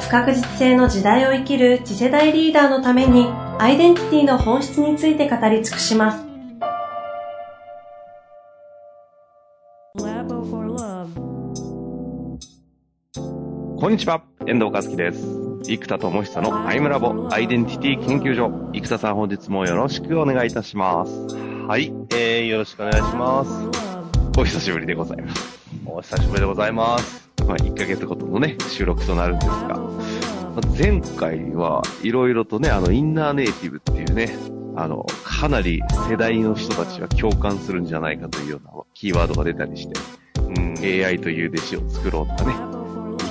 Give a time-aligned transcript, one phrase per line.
[0.00, 3.26] 不確実性の時代を生きる次世代リーダーのために
[3.58, 6.28] アイデンティティの本質について語り尽くします。
[13.80, 15.24] こんにちは、遠藤和樹です。
[15.62, 18.70] 生田智久のアイムラボアイデンティティ研究所。
[18.72, 21.36] 生田さん本日もよろしくお願いいたします。
[21.66, 23.50] はい、えー、よろしくお願いします。
[24.38, 25.58] お久しぶりでございます。
[25.86, 27.27] お久しぶりでございます。
[27.48, 29.80] まあ、1ヶ月ごとのね、収録となるんですが、
[30.76, 34.36] 前回はいろいろとね、あの、インナーネイティブっていうね、
[34.76, 39.98] あの、かなり世代の人たちは共感するんじゃないかというようなキーワードが出たりして、
[40.42, 42.54] うん、AI という弟子を作ろうとかね、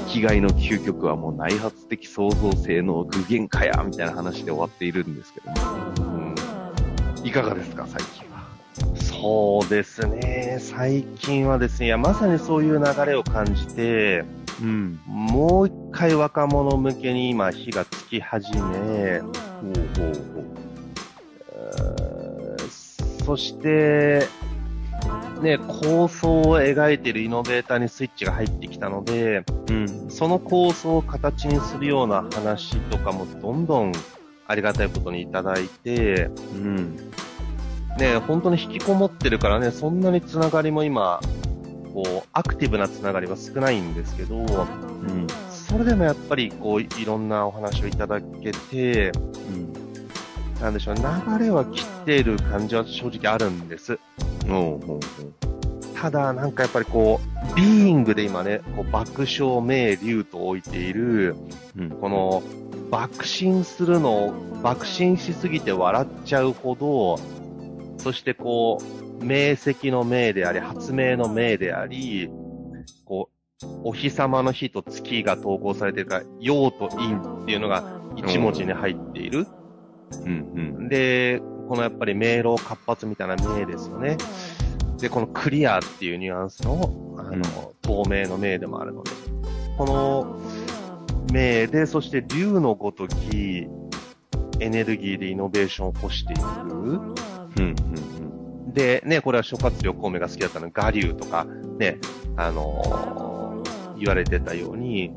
[0.08, 5.56] きがいの究極はもう内発的創造性の具現化や、みたいな話で終わっているんですけども。
[7.20, 8.27] うん、いかがですか、最近は。
[8.96, 10.58] そうですね。
[10.60, 14.26] 最近はですね、いや、まさにそういう流れを感じて、
[14.62, 20.58] うん、もう一回若者向けに今火がつき始め、ほうほうほう。
[23.28, 24.28] そして、
[25.42, 33.92] ね、構想を描いているイノベーターにスイッチが入ってきたので、うん、その構想を形にするような話とかもどんどん
[34.48, 37.12] ありがたいことにいただいて、うん、
[37.98, 41.20] ね、本当に引きこもってるからね、そんなにつながりも今、
[41.94, 50.62] こう、アクティブなつながりは少ないんですけど、うん、それでもやっぱり、こう、いろんなお話をいただけて、うん。
[50.62, 54.00] なんでしょう、流れは切っている感じは正直あるんです。
[56.00, 57.20] ただ、なんかやっぱりこ
[57.54, 61.36] う、ビーイングで今ね、こう爆笑名竜と置いている、
[61.76, 62.44] うん、この、
[62.92, 67.20] 爆心するのを、爆心しすぎて笑っちゃうほど、
[67.98, 72.30] そしてこう、明晰の明であり、発明の明であり、
[73.06, 77.84] こう、お日様の日と月が投稿されてるから、陽と陰っていうのが
[78.16, 79.48] 一文字に入っている。
[80.24, 80.90] うんうん。
[80.90, 84.18] で、このやっぱり迷路活発みたいな明ですよね。
[85.00, 89.12] で、このクリアっていうニュアンスの、あの、透明の明でもあるので、
[89.78, 90.40] この
[91.32, 93.68] 明で、そして竜のごとき
[94.60, 97.27] エネルギーでイノベーションを起こしていく。
[97.58, 97.76] うんうん
[98.68, 101.46] うん、で、ね、これは諸葛亮孔明が好きだったのガリュウとか、
[101.78, 102.00] ね、
[102.36, 105.12] あのー、言われてたように、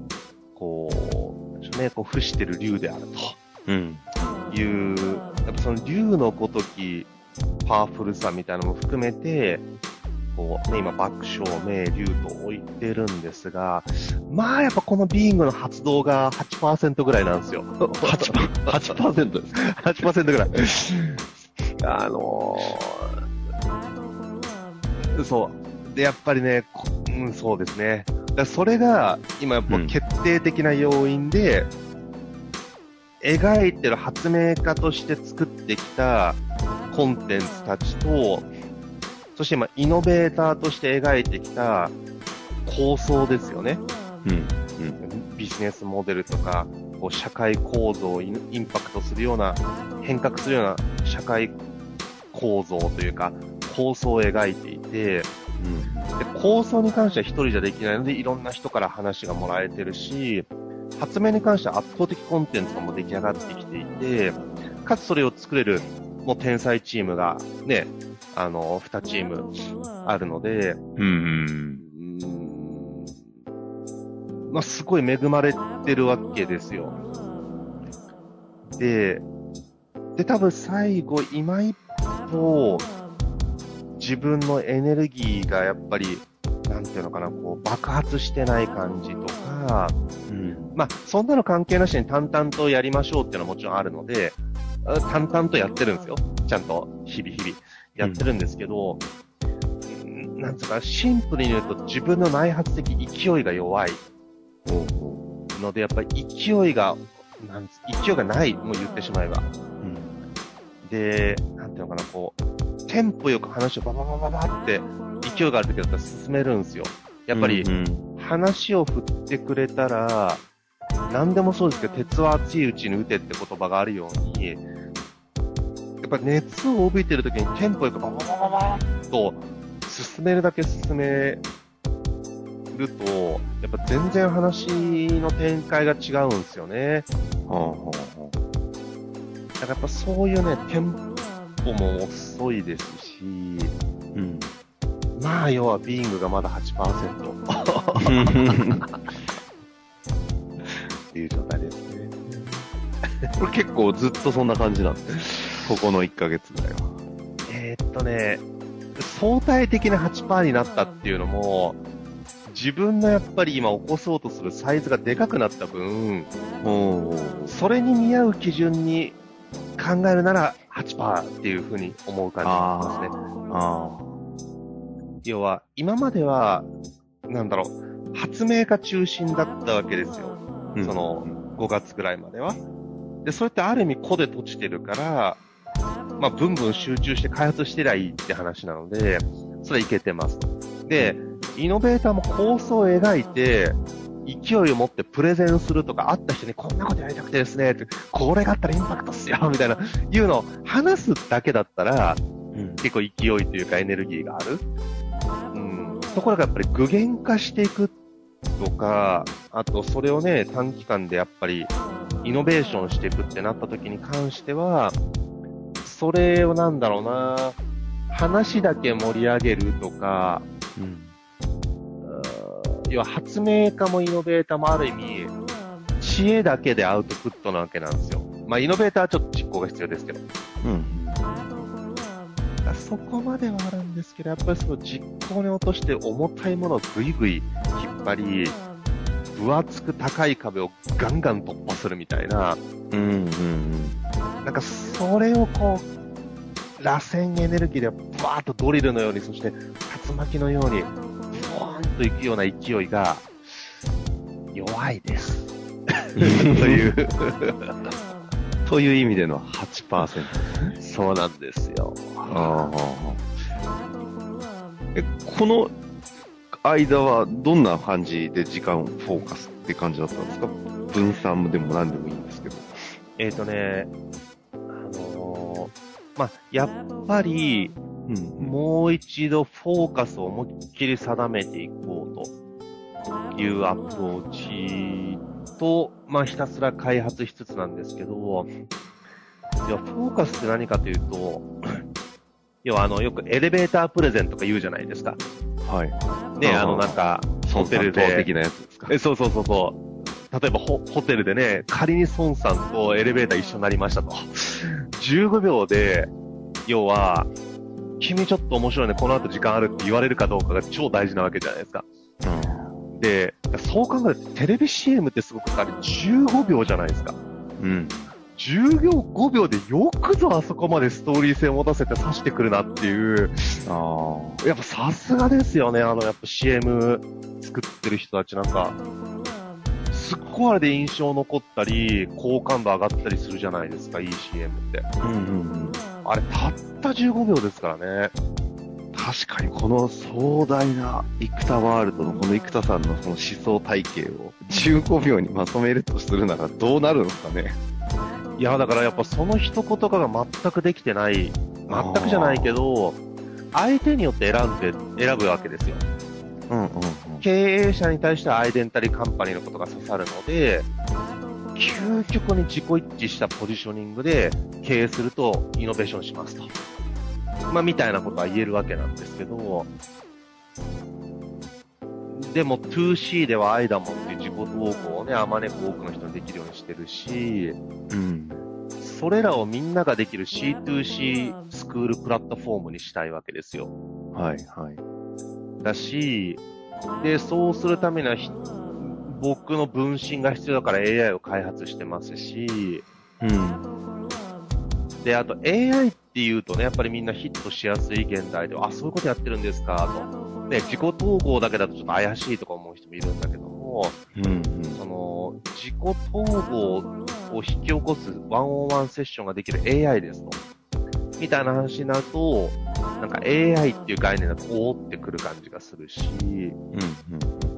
[0.54, 3.08] こう、ね、こう、伏してる竜であると。
[3.66, 3.98] うん。
[4.54, 4.96] いう、
[5.46, 7.06] やっぱその竜のごとき
[7.66, 9.60] パワフルさみたいなのも含めて、
[10.36, 13.82] こうね、今爆笑名竜と置いてるんですが、
[14.30, 17.62] まあやっぱこのビーイングの発動が8%ぐらいなんですよ。
[17.62, 19.54] 8%, 8%です。
[19.54, 20.50] 8%ぐらい。
[21.84, 25.50] あのー、そ
[25.92, 25.96] う。
[25.96, 26.64] で、やっぱりね、
[27.08, 28.04] うん、そうですね。
[28.46, 31.90] それが、今やっぱ決定的な要因で、うん
[33.22, 36.34] 描いてる発明家として作ってきた
[36.94, 38.42] コンテンツたちと、
[39.36, 41.90] そして今、イノベーターとして描いてきた
[42.66, 43.78] 構想ですよね。
[44.26, 44.32] うん。
[44.32, 46.66] うん、ビジネスモデルとか、
[46.98, 49.54] こう社会構造をインパクトするような、
[50.02, 51.50] 変革するような社会
[52.40, 53.32] 構造というか、
[53.76, 55.22] 構想を描いていて、
[55.64, 60.44] うん、で構想に関しては一人じゃできないので、いろんな人から話がもらえてるし、
[60.98, 64.32] 発明に関しては圧倒的コンテンツがもう出来上がってきていて、
[64.84, 65.80] かつそれを作れる、
[66.24, 67.86] もう天才チームがね、
[68.34, 69.52] あの、2チーム
[70.06, 71.80] あるので、うん、
[74.52, 76.92] まあ、すごい恵まれてるわけですよ。
[78.78, 79.20] で、
[80.16, 81.76] で、多分最後、今一
[82.30, 82.78] 歩、
[83.98, 86.18] 自分のエネルギーがやっぱり、
[86.68, 89.88] なんていうのかな、こう、爆発してない感じとか、
[90.30, 94.32] うん、まあ、そんなの関係なしに淡々とやりましょうっていうのはもちろんあるので、
[95.10, 96.14] 淡々とやってるんですよ。
[96.46, 97.56] ちゃんと、日々日々。
[97.96, 98.98] やってるんですけど、
[100.04, 103.90] うん、なんつうか、シンプルに言うと自分の内発的勢いが弱い。
[105.60, 106.96] ので、やっぱり勢いが、
[107.46, 109.42] なんつ勢いがない、もう言ってしまえば。
[109.42, 109.96] うん、
[110.90, 111.36] で、
[111.80, 114.80] ていうのかな、こう、テンポよく話をバババババって
[115.36, 116.84] 勢いがある時だったら進めるんですよ。
[117.26, 117.64] やっぱり、
[118.18, 120.36] 話を振ってくれたら、
[121.12, 124.56] 何でもそうですけど、鉄は熱いうちに打てって言葉があるように、や
[126.06, 129.32] っぱ熱を帯びてる時にテンポよくバババババッと
[129.88, 131.38] 進めるだけ進め
[132.76, 134.66] ると、やっぱ全然話
[135.20, 137.04] の展開が違うんですよね。
[139.54, 141.10] だからやっぱそういうね、テン
[141.60, 144.40] ポも遅いですし、あうん。
[145.22, 147.40] まあ要はビーイングがまだ8%
[151.10, 152.10] っていう状態ですね。
[153.38, 156.78] これ結構ずっとそんな感じなんですここの1ヶ月ぐらいは。
[157.52, 158.38] えーっとね、
[159.18, 161.74] 相対的な8%になったっていうのも、
[162.54, 166.24] 自分のやっぱり今起こそうとするサイズがでかくなった分、
[166.64, 167.14] お
[167.46, 169.12] それに見合う基準に
[169.80, 173.30] 考えるなら8%っていうふうに思う感じなんですね。
[173.52, 173.98] あ
[175.24, 176.64] 要は、今までは、
[177.28, 180.36] なんだろう、発明家中心だったわけですよ。
[180.76, 180.84] あ。
[180.84, 181.26] その、
[181.58, 182.54] 5月ぐらいまでは。
[183.24, 185.36] で、それってある意味個で閉じてるから、
[186.20, 189.18] まあ、ブンブン集中して開発してりゃいいって話なので、
[189.62, 190.38] それはいけてます。
[190.88, 191.16] で、
[191.56, 193.72] イノベーターも構想を描いて、
[194.26, 199.78] 勢いを持ってプレゼンするとか、会った人にこんなことやりたくてですね、ってこれがあったらインパクトっすよ、みたいな、
[200.10, 202.16] いうのを話すだけだったら、
[202.54, 202.76] うん。
[202.76, 204.58] 結構勢いというかエネルギーがある。
[205.54, 206.00] うん。
[206.14, 207.90] ところがやっぱり具現化していく
[208.64, 211.66] とか、あとそれをね、短期間でやっぱり
[212.24, 214.92] イノベーションしていくってなった時に関しては、
[215.84, 217.36] それをなんだろうな、
[218.10, 220.42] 話だけ盛り上げるとか、
[220.78, 221.09] うん。
[222.90, 225.26] 要は発明家もイノベーターもある意味、
[226.00, 228.20] 知恵だけでアウトプットなわけなんですよ。
[228.48, 230.20] まあイノベーターはちょっと実行が必要ですけど。
[230.64, 230.84] うん。
[232.74, 238.50] そこまではあるんですけど、やっぱりその実行に落として重たいものをぐいぐい引っ張り、
[239.38, 242.56] 分厚く高い壁をガンガン突破するみたいな、
[242.90, 243.00] うん。
[243.00, 243.70] うん。
[244.44, 249.52] なんかそれをこう、螺旋エネルギーでバーッとドリルのように、そして
[250.08, 253.16] 竜巻のように、ボーンと行くような勢いが、
[254.54, 255.46] 弱いです。
[256.14, 256.20] と
[256.66, 257.08] いう、
[258.66, 260.80] という意味での8%。
[260.80, 261.94] そうなんですよ。
[262.16, 263.14] ああ。
[264.94, 265.04] え、
[265.38, 265.70] この
[266.62, 270.46] 間はどんな感じで時間をフォーカスって感じだったんですか？
[270.92, 272.56] 分散でも何でもいいんですけど。
[273.18, 273.86] えっ、とね、
[274.52, 277.70] あのーまあ、やっぱり、
[278.08, 278.46] うん。
[278.46, 282.14] もう一度フォーカスを思いっきり定めていこう
[283.36, 285.18] というアプローチ
[285.58, 291.42] と、まあひたすら開発しつつなんですけど、いや、フォーカスって何かというと、
[292.64, 295.16] 要はあの、よくエレベータープレゼントとか言うじゃないですか。
[295.68, 295.88] はい。
[296.40, 297.20] ね、あのなんか、
[297.52, 298.88] ホホテルで、的なやつですか？
[298.90, 300.40] えそうそうそうそう。
[300.40, 304.10] 例えばホホテルでね、仮に孫さんとエレベーター一緒になりましたと。
[305.00, 306.08] 15秒で、
[306.66, 307.26] 要は、
[308.00, 311.84] 君ちょっと面白いね、この後時間あるって言われるかどうかが超大事なわけじゃないですか。
[313.00, 317.14] で、そう考えるとテレビ CM ってすごくあれ15秒じゃないですか。
[317.62, 317.70] うん。
[317.70, 317.88] うん。
[318.36, 323.30] 15秒でよくぞあそこまでストーリー性を持たせて刺してくるなっていう、
[323.68, 327.00] あやっぱさすがですよね、あのやっぱ CM
[327.42, 328.72] 作ってる人たちなんか、
[329.92, 334.82] すっごいあれで印象残ったり、好感度上がったりするじゃないですか、いい CM って。
[334.82, 335.06] あ。
[335.06, 335.20] うんうんう
[335.64, 335.72] ん。
[336.10, 336.52] あれたっ
[336.82, 338.10] た15秒ですからね。
[338.96, 347.52] 確かにこの壮大な生田ワールドのこの生田さんのその思想体系を15秒にまとめるとするならどうなるんですかね。
[348.38, 352.92] いや、だからやっぱその一言化が全くできてない、全くじゃないけど、
[353.52, 355.76] 相手によって選んで、選ぶわけですよ。
[356.50, 356.72] うんうんうん。
[357.20, 360.62] 経営者に対してはアイデンタリーカンパニーのことが刺さるので、
[361.60, 362.70] 究極に自己一
[363.04, 364.30] 致したポジショニングで
[364.64, 366.48] 経営するとイノベーションしますと。
[367.52, 369.66] まあ、みたいなことは言えるわけなんですけど、
[372.32, 377.52] でも 2C ではアイダモンっていう自己投稿をね、あまねく多くの人にできるようにしてるし、
[377.90, 378.28] うん。
[378.80, 383.68] それらをみんなができる C2C スクールプラットフォームにしたいわけですよ。
[384.12, 385.62] はいはい。
[385.62, 386.38] だし、
[387.02, 388.30] で、そうするためにはひ、
[389.20, 392.82] 僕の分身が必要だから AI を開発してますし、
[393.22, 394.08] うん。
[395.04, 400.48] で、あと AI っていうとね、やっぱりみんなヒットしやすい現代では、あ、そういうことやってるんですか、と。
[400.48, 403.86] ね、自己統合だけだとちょっと怪しいとか思う人もいるんだけども、
[404.16, 404.42] うんうん。
[404.76, 406.78] その、自己統合
[407.32, 410.30] を引き起こすワンオンワンセッションができる AI ですと。
[411.20, 412.48] みたいな話になると、
[413.00, 417.49] なんか AI っていう概念だと、おーってくる感じがするし、うんうん。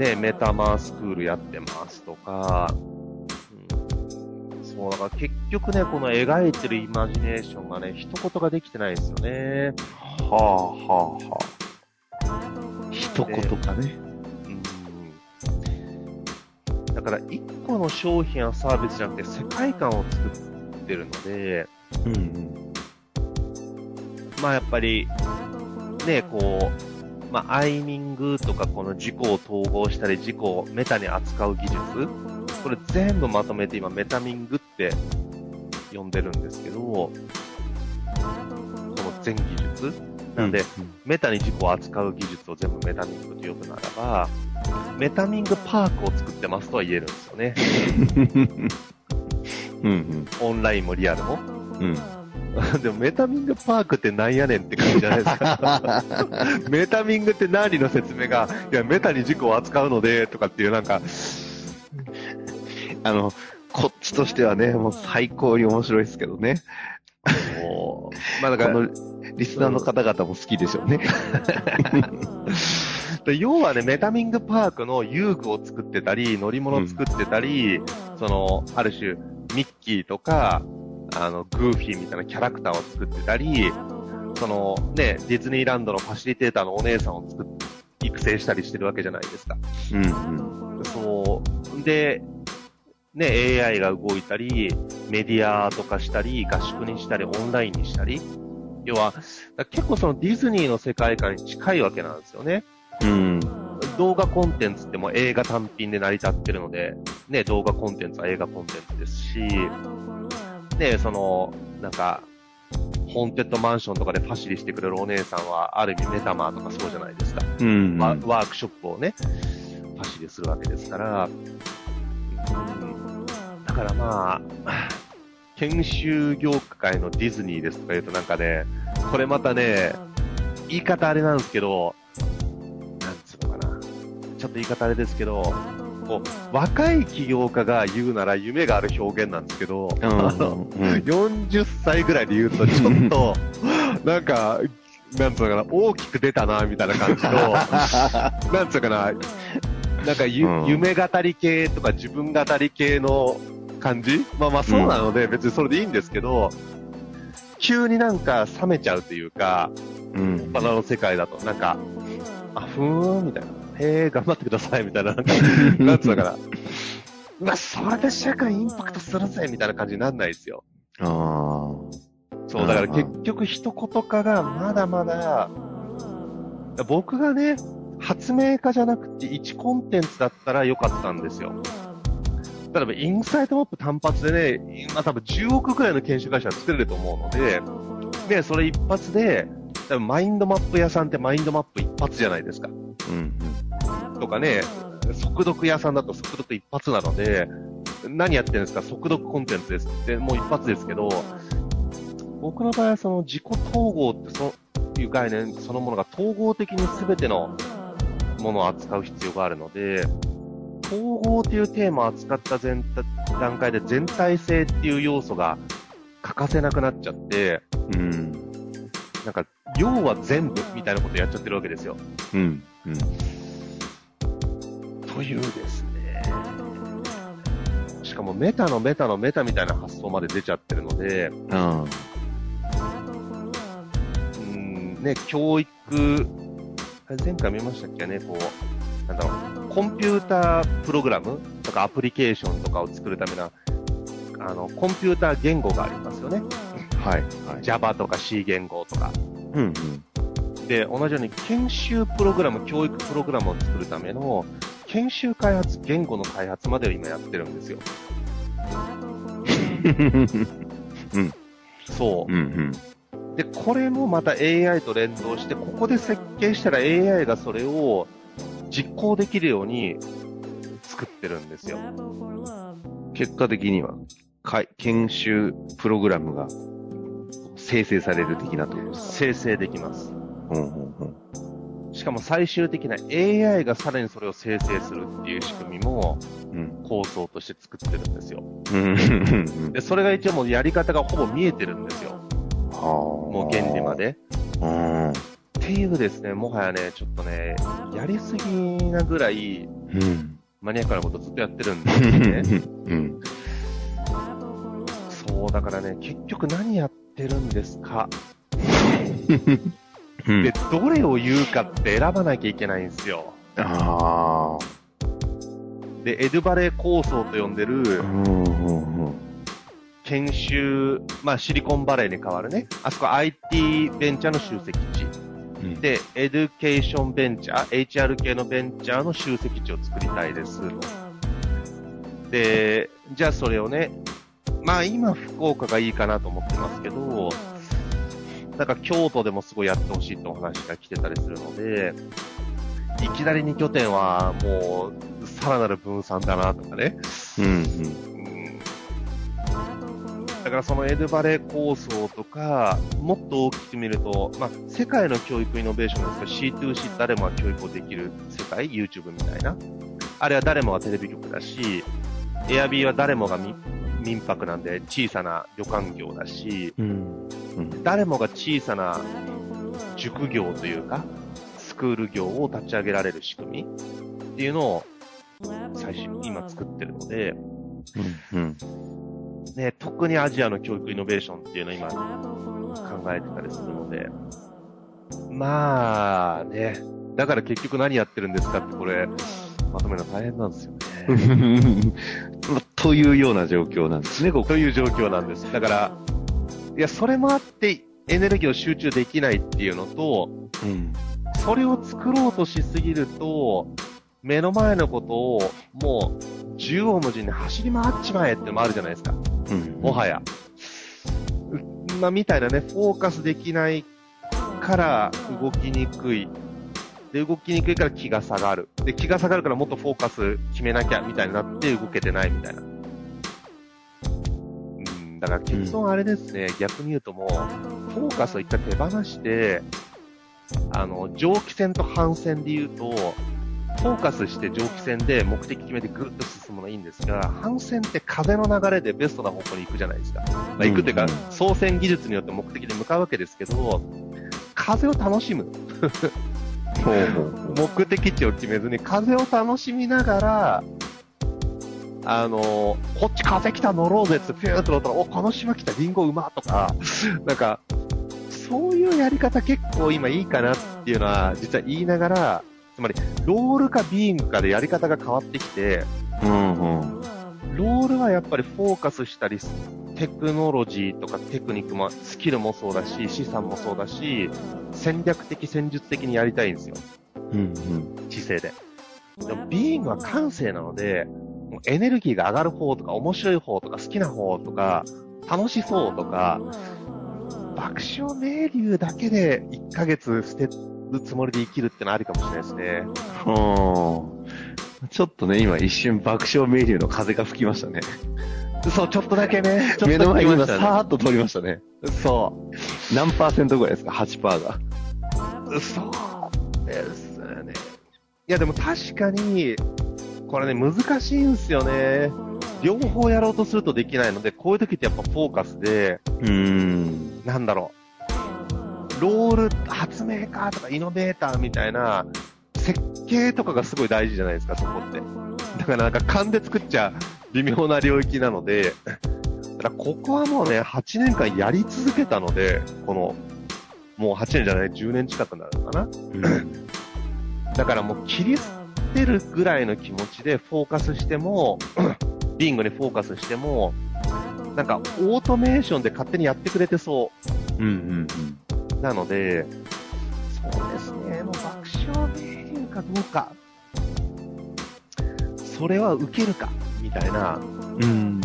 [0.00, 9.74] ね、メタマースクールやってますとか、うん、そう、だから結局ね、この描いてるイマジネーションがね、一言ができてないですよね。
[10.22, 12.88] はあ、はあ、はあ。
[12.90, 13.94] 一言かね。
[14.46, 14.48] う
[16.88, 16.94] ん。
[16.94, 21.68] だから、一個の商品やサービスじゃなくて、世界観を作ってるので、
[22.06, 22.72] うんうん。
[24.40, 25.06] まあやっぱり、
[26.06, 26.89] ね、こう、
[27.30, 31.76] まあアイミングとかこの事故を統合したり事故をメタに扱う技術、
[32.62, 34.92] これ全部まとめて今メタミングって
[35.92, 37.10] 呼んでるんですけど、こ
[38.16, 39.92] の全技術
[40.36, 40.64] なんで、
[41.04, 44.28] メタに事故を扱う技術を全部メタミングと呼ぶならば、
[44.98, 47.54] メタミングパークを作ってますとは言えるんですよね。
[49.82, 50.26] うんうん。
[50.40, 51.38] オンラインもリアルも。
[51.80, 52.19] うん。
[52.82, 56.04] でもメタミングパークってなんやねんって感じじゃないですか。
[56.70, 61.00] メタミングって何の説明が、いや、メタに事故を扱うので、とかっていうなんか、
[63.04, 63.32] あの、
[63.72, 66.62] こっちとしてはね、もう最高に面白いですけどね。
[67.62, 68.88] もう、まあだから、
[69.36, 71.00] リスナーの方々も好きでしょうね。
[73.24, 77.80] で要はね、メタミングパークの遊具を作ってたり、乗り物作ってたり、
[78.18, 79.12] その、ある種、
[79.54, 80.62] ミッキーとか、
[81.16, 83.72] あの、グーフィーみたいなキャラクターを作ってたり、
[84.36, 87.46] その、ね、ディズニーランドのファシリテーターのお姉さんを作っ
[88.02, 89.56] 育成したりしてるわけじゃないですか。
[89.92, 90.04] うん
[90.78, 90.84] うん。
[90.84, 91.42] そ
[91.78, 91.82] う。
[91.82, 92.22] で、
[93.14, 94.74] ね、AI が動いたり、
[95.08, 98.20] メディアとかしたり、合宿にしたり、オンラインにしたり。
[98.84, 99.12] 要は、
[99.70, 102.64] 結構そのディズニーの世界観に近いわけなんですよね。
[103.02, 103.40] うん。
[103.98, 106.94] 動画コンテンツってもう映画単品で成り立ってるので、
[107.28, 109.40] ね、動画コンテンツは映画コンテンツですし、
[110.80, 112.22] ね、その、なんか、
[113.08, 117.42] ホーンテッドマンションとかでファシリしてくれるお姉さんは、ある意味メタマーとかそうじゃないですか。
[117.60, 117.98] うん。
[117.98, 121.60] ワワークショップをね、ファシリするわけですから、うん
[123.66, 124.88] だからまあ、
[125.56, 128.64] 研修業界のディズニーですとか言うとなんかね、
[129.10, 129.92] これまたね、
[130.68, 131.94] 言い方あれなんですけど、
[133.00, 133.80] なんつうのかな。
[133.80, 135.42] ちょっと言い方あれですけど、
[136.10, 143.34] こう、若い起業家が言うなら夢がある表現なんですけど、うんあの、うん 40歳ぐらいで言うとちょっと、
[144.04, 144.60] なんか、
[145.16, 147.52] なんつうのかな、大きく出たな、みたいな感じの、
[148.52, 149.12] なんつうのかな、
[150.04, 153.38] なんかゆ、うん夢語り系とか自分語り系の
[153.78, 154.26] 感じ？
[154.38, 156.50] まあまあそうなので、別にそれでいいんですけど、
[157.58, 159.70] 急になんか冷めちゃうというか、
[160.14, 160.52] うん。
[160.52, 161.76] バナの世界だと、なんか、
[162.56, 163.59] あ、ふーん、みたいな。
[163.80, 165.32] へー、頑張ってください、みたいな、 なんか、
[165.78, 166.36] なんつうのかな。
[167.40, 170.62] うわ、それで社会インパクトするぜ、みたいな感じになんないですよ。
[171.00, 171.08] ああ。
[172.46, 175.48] そう、だから結局一言化がまだまだ、
[176.86, 177.56] 僕がね、
[177.98, 181.52] 発明家じゃなくて1コンテンツだったらよかったんですよ。
[182.72, 187.60] 例えば、インサイトマップ単発でね、今多分10億くらいの研修会社は作れると思うので、
[188.28, 189.48] で、それ一発で、
[189.90, 192.68] 多分マインドマップ屋さんってマインドマップ一発じゃないですか。
[192.68, 193.34] うん
[194.20, 194.60] とかね、
[195.12, 197.48] 速読屋さんだと速読一発なので、
[198.06, 198.82] 何やってるんですか？
[198.82, 201.08] 速読コンテンツですって、もう一発ですけど、
[202.40, 204.54] 僕の場合はその自己統合ってそ
[205.00, 207.56] いう概念そのものが統合的に全ての
[208.38, 210.04] ものを扱う必要があるので、
[210.84, 212.84] 統合っていうテーマを扱った全
[213.40, 215.58] 段階で全体性っていう要素が
[216.22, 218.49] 欠かせなくなっちゃって、うん。
[219.20, 219.24] うん。
[219.24, 219.46] なんか、
[219.78, 221.96] 要は全部みたいなことやっちゃってるわけですよ。
[222.34, 222.62] うん。
[222.86, 222.98] うん。
[225.06, 226.22] というですね。
[228.02, 231.84] しかもメタのメタのメタみたいな発想まで出ちゃってるので、あ
[234.40, 235.68] うん、ね、教育、
[237.24, 243.52] 前回見ましたっけね、こう、なんだろう、コンピュータープログラムとかアプリケーションとかを作るための、
[244.40, 246.42] あの、コンピューター言語がありますよね。
[247.04, 247.08] あ。
[247.10, 247.22] はい。
[247.22, 247.62] はい。
[247.62, 249.10] Java とか C 言語とか。
[249.54, 249.64] うん。
[249.64, 250.04] うん。
[250.68, 254.44] で、同じように研修プログラム、教育プログラムを作るための、
[254.86, 257.78] 研修開発、言語の開発までを今やってるんですよ。
[261.86, 262.36] そうう。
[262.36, 262.72] ん。
[263.36, 268.06] で、これもまた AI と連動して、ここで設計したら AI がそれを
[268.70, 269.96] 実行できるように
[270.82, 271.78] 作ってるんですよ。
[273.14, 273.94] 結果的には、
[274.42, 276.46] かい研修プログラムが
[277.60, 280.10] 生成される的なところです生成できます。
[280.10, 280.14] か。
[280.50, 281.94] うんうんうん。
[281.94, 286.18] しかも最終的な AI がさらにそれを生成するっていう仕組みも
[286.52, 286.82] うん。
[286.88, 288.42] 構想として作ってるんですよ。
[289.72, 292.20] で、それが一応もうやり方がほぼ見えてるんですよ。
[292.72, 293.94] ももう原理ま。
[293.94, 294.16] で。
[294.60, 295.10] うん。
[295.10, 295.12] っ
[295.52, 297.54] ていうですね、もはやね、ちょっとね、
[297.94, 300.38] やりすぎなぐらい、うん。
[300.60, 302.42] マニアックなことずっとやってるんですよね。
[302.86, 303.20] うん。
[305.40, 308.10] そう、だからね、結局何やってるんですか？
[310.26, 313.32] うんで、どれを言うかって選ばなきゃいけないんですよ。
[313.56, 314.64] ああ。
[316.04, 317.82] で、エドバレー構想と呼んでる。
[320.04, 322.66] 研修、まあシリコンバレーに変わるね。
[322.82, 325.06] あそこ IT ベンチャーの集積地。
[325.62, 330.60] うんで、エデュケーションベンチャー、HR 系のベンチャーの集積地を作りたいです。
[332.30, 333.90] で、じゃあそれをね、
[334.62, 337.30] まあ今福岡がいいかなと思ってますけど、
[338.56, 341.94] なんか京都でもすごいやってほしいってお話が来てたりするので、
[343.02, 344.92] いきなり2拠点はも
[345.22, 346.96] うさらなる分散だなとかね。
[347.38, 347.52] うんうん。
[347.54, 347.56] う
[348.06, 348.10] ん
[350.44, 359.54] だからそのエドバレー構想とか、もっと大きく見ると、まあ、世界の教育イノベーションですけど、C2C 誰もが教育をできる世界、YouTube みたいな。
[360.18, 361.84] あれは誰もがテレビ局だし、
[362.48, 363.36] Airb は誰もが
[364.00, 367.28] 民民泊なんで小さな旅館業だし、うん。
[367.82, 369.00] 誰もが小さな
[369.96, 371.04] 塾業というか、
[371.58, 373.66] スクール業を立ち上げられる仕組み
[374.32, 374.84] っていうのを
[375.74, 377.34] 最初、今作ってるので、
[378.32, 378.56] うん。
[379.56, 384.08] ね、特にアジアの教育イノベーションっていうのを今考えてたりするので、
[385.30, 386.78] まあね、
[387.16, 389.08] だから結局何やってるんですかってこれ、
[389.72, 391.92] まとめるの大変なんですよね。
[392.76, 394.48] というような状況なんですね、ここ。
[394.48, 395.50] という状況なんです。
[395.52, 395.92] だから、
[396.76, 400.28] いや、それもあってエネルギーを集中できないっていうのと、
[400.64, 400.92] うん。
[401.44, 403.68] それを作ろうとしすぎると、
[404.22, 405.40] 目の前のことを
[405.72, 409.12] もう縦横無尽に走り回っちまえってのもあるじゃないですか。
[409.12, 409.80] うん。
[409.80, 410.20] もはや。
[411.90, 413.84] うまあ、みたいなね、フォーカスできない
[414.60, 415.10] から
[415.40, 416.28] 動きにくい。
[417.12, 418.68] で、動きにくいから気が下がる。
[418.84, 422.62] で、気が下がるからもっとフォーカス決めなきゃ、みたいになって動けてないみたいな。
[422.62, 422.64] う
[424.84, 427.28] ん、だから結論あれですね、逆に言うともう、
[427.92, 429.62] フォーカスを一回手放して、
[430.72, 432.90] あの、蒸気船と反線で言うと、
[433.78, 440.20] フォーカスして蒸気船で目的決めてぐっと進むのはいいんですが、反線って風の流れでベストな方向に行くじゃないですか。
[440.30, 443.82] まあ、行くっていうかうん、操船技術によって目的で向かうわけですけど、
[444.54, 445.50] 風を楽しむ。
[447.56, 450.64] 目的地を決めずに風を楽しみながら、
[452.04, 456.74] あの、こっち風来た乗ろうぜってピューッと乗ったら、お、この島来たリンゴうまとか、
[457.26, 457.60] なんか、
[458.30, 465.84] そういうやり方結構今いいかなっていうのは実は言いながら、つまり、ロールかビーイングかでやり方が変わってきて、
[466.22, 467.00] うんうん。
[467.56, 469.38] ロールはやっぱりフォーカスしたり、
[470.00, 474.30] テクノロジーとかテクニックも、スキルもそうだし、資産もそうだし、
[474.72, 476.74] 戦略的、戦術的にやりたいんですよ。
[477.32, 478.10] うんうん。
[478.10, 478.54] 姿勢で。
[479.26, 484.84] でも、ビーイングは感性なので、もうエネルギーが上がる方とか、面白い方とか、好きな方とか、
[485.28, 486.40] 楽しそうとか、
[487.54, 492.84] 爆笑名流だけで1ヶ月捨てるつもりで生きるってのはありかもしれないですね。
[493.22, 494.14] ほ
[494.82, 497.80] うちょっとね、今一瞬爆笑名流の風が吹きましたね。
[498.68, 499.74] そう、ちょっとだけね。
[499.78, 501.60] ちょっと目の前に今さーっと通りましたね。
[502.02, 502.50] そ
[502.94, 504.58] 何パーセントぐらいですか ?8% が。
[505.48, 505.60] う。
[505.60, 505.90] そ
[506.62, 507.52] うですね。
[508.28, 509.56] いや、でも確かに、
[510.28, 512.12] これね、難しいんですよね。
[512.62, 517.24] 両方やろうとするとできないので、こういう時ってやっぱフォーカスで、うーん。
[517.24, 517.72] なんだろ
[518.98, 519.00] う。
[519.00, 522.04] ロール、発明家とかイノベーターみたいな、
[522.56, 525.00] 設計とかがすごい大事じゃないですか、そこって。
[525.58, 526.92] だからなんか勘で作っちゃ
[527.32, 533.14] 微妙な領域なので、だからここはもうね、8年間やり続けたので、この、
[533.96, 535.88] もう8年じゃない、10年近くなるのかな。
[537.54, 538.44] だからもう切り捨
[538.94, 541.58] てるぐらいの気持ちでフォーカスしても、
[542.38, 543.74] ビングにフォーカスしても、
[544.56, 547.12] なんかオートメーションで勝手にやってくれてそ
[547.58, 547.62] う。
[547.62, 548.06] んうん
[548.78, 548.80] う。
[548.80, 549.44] なので、
[550.32, 553.32] そうですね、もう爆笑名流かどうか、
[555.36, 556.48] それは受けるか、
[556.80, 557.42] みたいな、うん。
[557.44, 557.86] うん。
[557.86, 558.20] うん、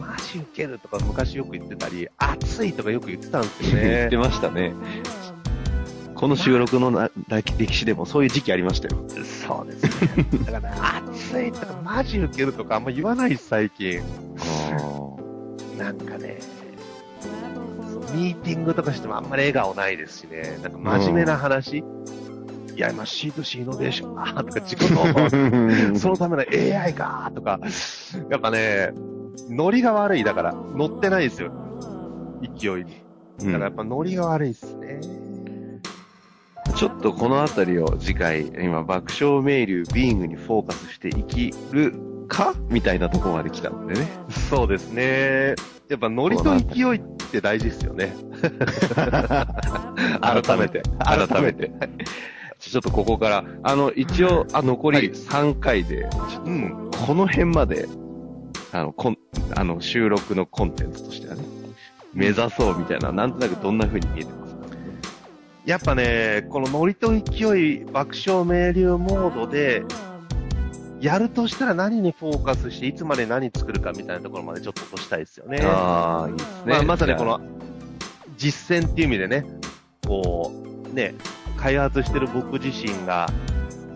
[0.00, 4.16] マジ受けるとか昔よく言ってたり、熱いとかよく言ってたんですよね言って。
[4.16, 4.72] ましたね。
[6.14, 9.04] この収録のな歴史でもそういう時期ありましたよ。
[9.24, 9.84] そうです
[10.16, 10.26] ね。
[10.46, 14.00] だからね、熱いとかマジ受けるとかあんま言わないです、最近。
[15.76, 16.38] なんかね、
[18.14, 21.82] ミーティングとかしてもあんまり笑顔ないですしね、なんか真面目な話、
[22.76, 27.60] いや、今 C2C イノベーションかとか、自己の、 そのための AI かとか、
[28.30, 28.92] やっぱね、
[29.48, 31.52] ノリが悪いだから、乗ってないですよ。
[32.58, 33.04] 勢いに。
[33.38, 35.00] だからやっぱノリが悪いっすね。
[36.76, 41.94] ちょっとこのあたりを次回、今、爆笑名流ビーイングにフォーカスして生きる
[42.26, 44.08] かみたいなところまで来たんでね。
[44.50, 45.54] そうですね。
[45.88, 48.12] やっぱノリと勢いって大事ですよね。
[50.20, 51.70] 改めて、改めて。
[52.70, 56.08] ちょっとここから、あの、一応、あ、残り3回で、
[56.44, 56.90] うん。
[57.06, 57.88] この辺まで、
[58.72, 59.18] あの、こん、
[59.54, 61.42] あの、収録のコンテンツとしてはね、
[62.12, 64.60] 目指そうみたいな、なんとなくどんな風に見えてますか？
[65.64, 69.82] やっぱね、このノリと勢い爆笑名流モードで、
[71.00, 75.60] やるとしたら何にフォーカスして、いつまで何作るかみたいなところまでちょっと落としたいですよね。
[75.62, 76.72] ああ、いいですね。
[76.72, 77.40] まあ、まさにこの、
[78.36, 79.44] 実践っていう意味でね、
[80.06, 80.52] こ
[80.90, 81.14] う、ね、
[81.64, 83.26] 開発してる僕自身が、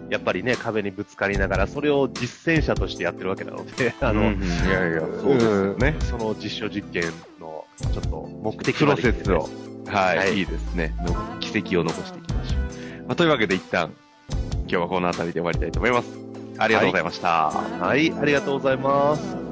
[0.08, 5.94] やっぱりね、壁にぶつかりながら、それを実践者としてやってるわけなので、 ああ、の、うんうんいやいや、そうですよね。
[6.00, 9.50] その実証実験の、ちょっと目的プロセスを、
[9.86, 10.94] はい、はいい、いですね。
[11.00, 12.60] の奇跡を残していきましょう。
[13.06, 13.92] まあ、というわけで一旦、
[14.60, 16.08] 今日はこの辺りで終わりたいと思います。
[16.56, 17.50] ありがとうございました。
[17.50, 19.47] はい、ありがとうございます。